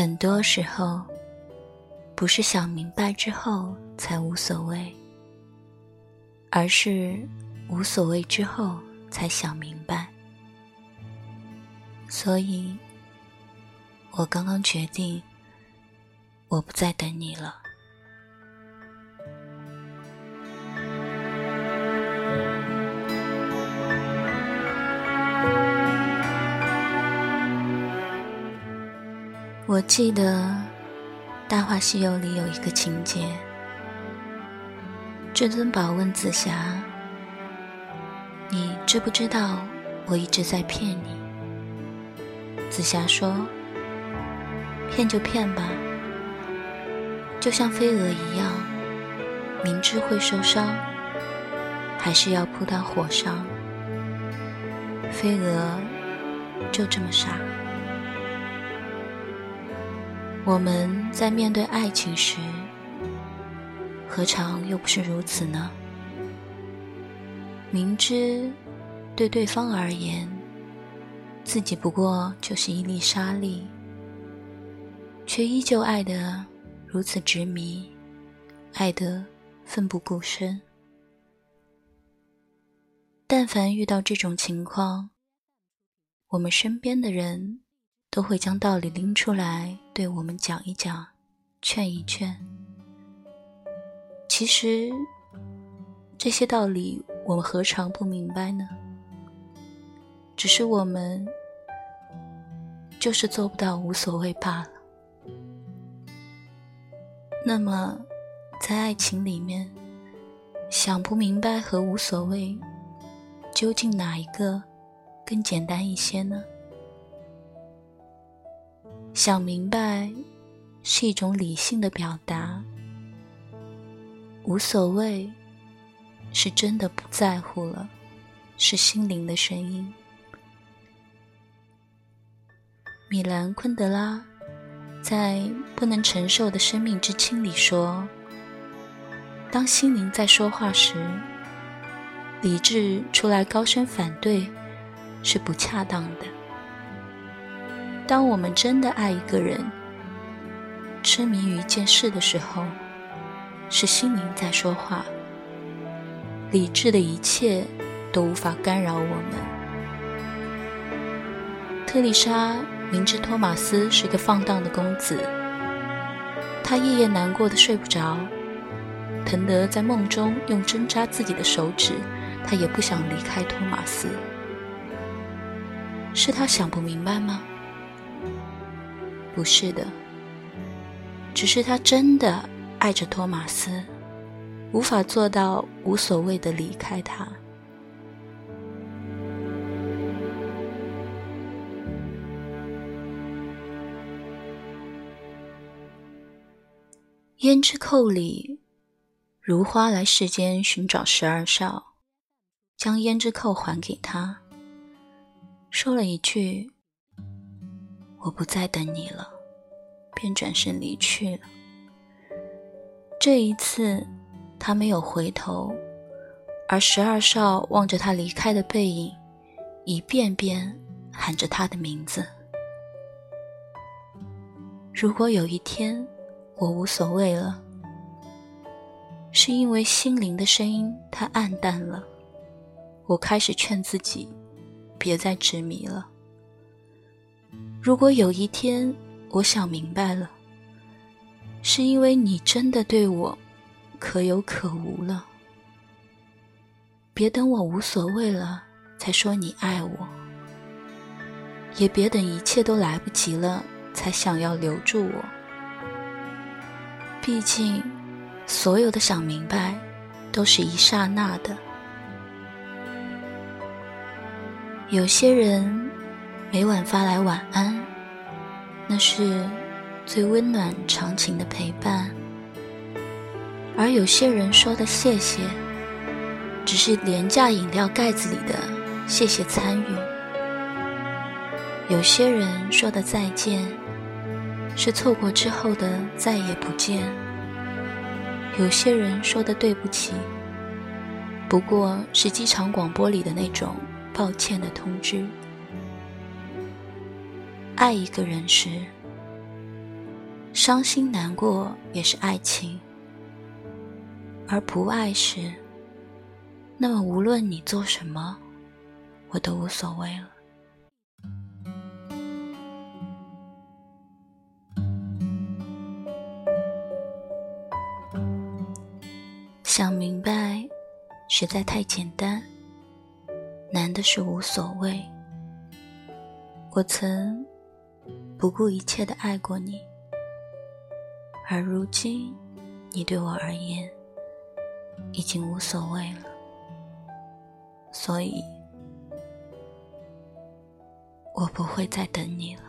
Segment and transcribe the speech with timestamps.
[0.00, 1.02] 很多时候，
[2.16, 4.90] 不是想明白之后才无所谓，
[6.48, 7.20] 而是
[7.68, 8.80] 无所谓之后
[9.10, 10.08] 才想明白。
[12.08, 12.74] 所以，
[14.12, 15.22] 我刚刚决定，
[16.48, 17.56] 我不再等你了。
[29.70, 30.42] 我记得
[31.48, 33.28] 《大话西游》里有一个情节，
[35.32, 36.82] 至尊宝问紫霞
[38.50, 39.60] ：“你知不知道
[40.06, 41.16] 我一直在骗你？”
[42.68, 43.46] 紫霞说
[44.90, 45.62] ：“骗就骗吧，
[47.38, 48.50] 就像飞蛾一样，
[49.62, 50.66] 明知会受伤，
[51.96, 53.46] 还是要扑到火上。
[55.12, 55.78] 飞蛾
[56.72, 57.28] 就这么傻。”
[60.50, 62.40] 我们在面对爱情时，
[64.08, 65.70] 何尝又不是如此呢？
[67.70, 68.50] 明知
[69.14, 70.28] 对对方而言，
[71.44, 73.64] 自己不过就是一粒沙粒，
[75.24, 76.44] 却依旧爱得
[76.84, 77.88] 如此执迷，
[78.74, 79.24] 爱得
[79.64, 80.60] 奋不顾身。
[83.28, 85.10] 但凡遇到这种情况，
[86.30, 87.60] 我们身边的人。
[88.12, 91.06] 都会将道理拎出来对我们讲一讲，
[91.60, 92.34] 劝一劝。
[94.30, 94.90] 其实，
[96.16, 98.66] 这些道理我们何尝不明白呢？
[100.38, 101.28] 只是我们
[102.98, 104.70] 就是做不到无所谓罢了。
[107.44, 108.00] 那么，
[108.58, 109.70] 在爱情里面，
[110.70, 112.58] 想不明白和无所谓，
[113.54, 114.62] 究竟哪一个
[115.26, 116.42] 更简单一些呢？
[119.22, 120.10] 想明白
[120.82, 122.64] 是一种理性的表达，
[124.44, 125.30] 无所谓
[126.32, 127.86] 是真的不在乎了，
[128.56, 129.92] 是心灵的声音。
[133.10, 134.24] 米兰昆德拉
[135.02, 135.34] 在
[135.76, 138.08] 《不能承受的生命之轻》里说
[139.52, 140.94] ：“当心灵在说话时，
[142.40, 144.48] 理智出来高声反对
[145.22, 146.24] 是不恰当的。”
[148.10, 149.64] 当我们真的爱一个人、
[151.00, 152.64] 痴迷于一件事的时候，
[153.68, 155.04] 是心灵在说话，
[156.50, 157.64] 理智的一切
[158.12, 159.14] 都无法干扰我们。
[161.86, 162.56] 特丽莎
[162.90, 165.16] 明知托马斯是个放荡的公子，
[166.64, 168.18] 她夜夜难过的睡不着，
[169.24, 171.92] 疼得在梦中用针扎自己的手指，
[172.44, 174.08] 她也不想离开托马斯。
[176.12, 177.40] 是她想不明白吗？
[179.40, 179.86] 不是的，
[181.32, 182.46] 只是他真的
[182.78, 183.82] 爱着托马斯，
[184.70, 187.26] 无法做到无所谓的离开他。
[197.38, 198.60] 胭脂扣里，
[199.40, 201.94] 如花来世间寻找十二少，
[202.76, 204.42] 将胭脂扣还给他，
[205.70, 206.70] 说了一句。
[208.22, 209.28] 我不再等你了，
[210.14, 211.42] 便转身离去了。
[213.18, 214.06] 这一次，
[214.58, 215.72] 他没有回头，
[216.68, 219.10] 而十二少望着他离开的背影，
[219.84, 220.78] 一遍遍
[221.12, 222.26] 喊着他的名字。
[224.92, 226.06] 如果有一天
[226.56, 227.62] 我无所谓了，
[229.32, 232.04] 是因为心灵的声音太暗淡了，
[233.06, 234.28] 我开始劝自己，
[234.98, 236.06] 别再执迷了。
[237.82, 238.94] 如果有一天
[239.30, 240.30] 我想明白了，
[241.62, 243.36] 是因为你真的对我
[243.98, 245.24] 可有可无了。
[247.14, 248.62] 别等我无所谓了
[248.98, 250.06] 才说你爱我，
[251.76, 255.24] 也别等一切都来不及了才想要留住我。
[257.22, 257.82] 毕竟，
[258.46, 259.74] 所有的想明白
[260.30, 261.56] 都是一刹那的。
[264.90, 265.89] 有些人。
[266.52, 267.80] 每晚发来晚安，
[268.88, 269.48] 那是
[270.04, 272.10] 最温暖长情的陪伴；
[273.78, 275.42] 而有些人说的谢谢，
[276.66, 278.56] 只是廉价饮料盖子里的
[279.06, 279.94] 谢谢参与；
[281.88, 283.64] 有些人说的再见，
[284.74, 286.98] 是错过之后的再也不见；
[288.58, 290.14] 有些人说的对不起，
[291.48, 293.76] 不过是机场广播里的那种
[294.12, 295.24] 抱歉的通知。
[297.80, 298.68] 爱一个人时，
[300.52, 302.78] 伤心难过也是爱情，
[304.46, 305.50] 而不爱时，
[306.76, 308.36] 那么无论你做什么，
[309.30, 310.28] 我都无所谓了。
[319.64, 320.68] 想明白，
[321.30, 322.42] 实在太简单，
[323.72, 325.02] 难的是无所谓。
[326.72, 327.44] 我曾
[328.40, 329.78] 不顾一切的爱过你。
[331.46, 332.34] 而如今，
[332.90, 333.86] 你对我而言
[335.12, 336.24] 已经无所谓了，
[337.92, 338.42] 所以
[341.34, 342.62] 我不会再等你了。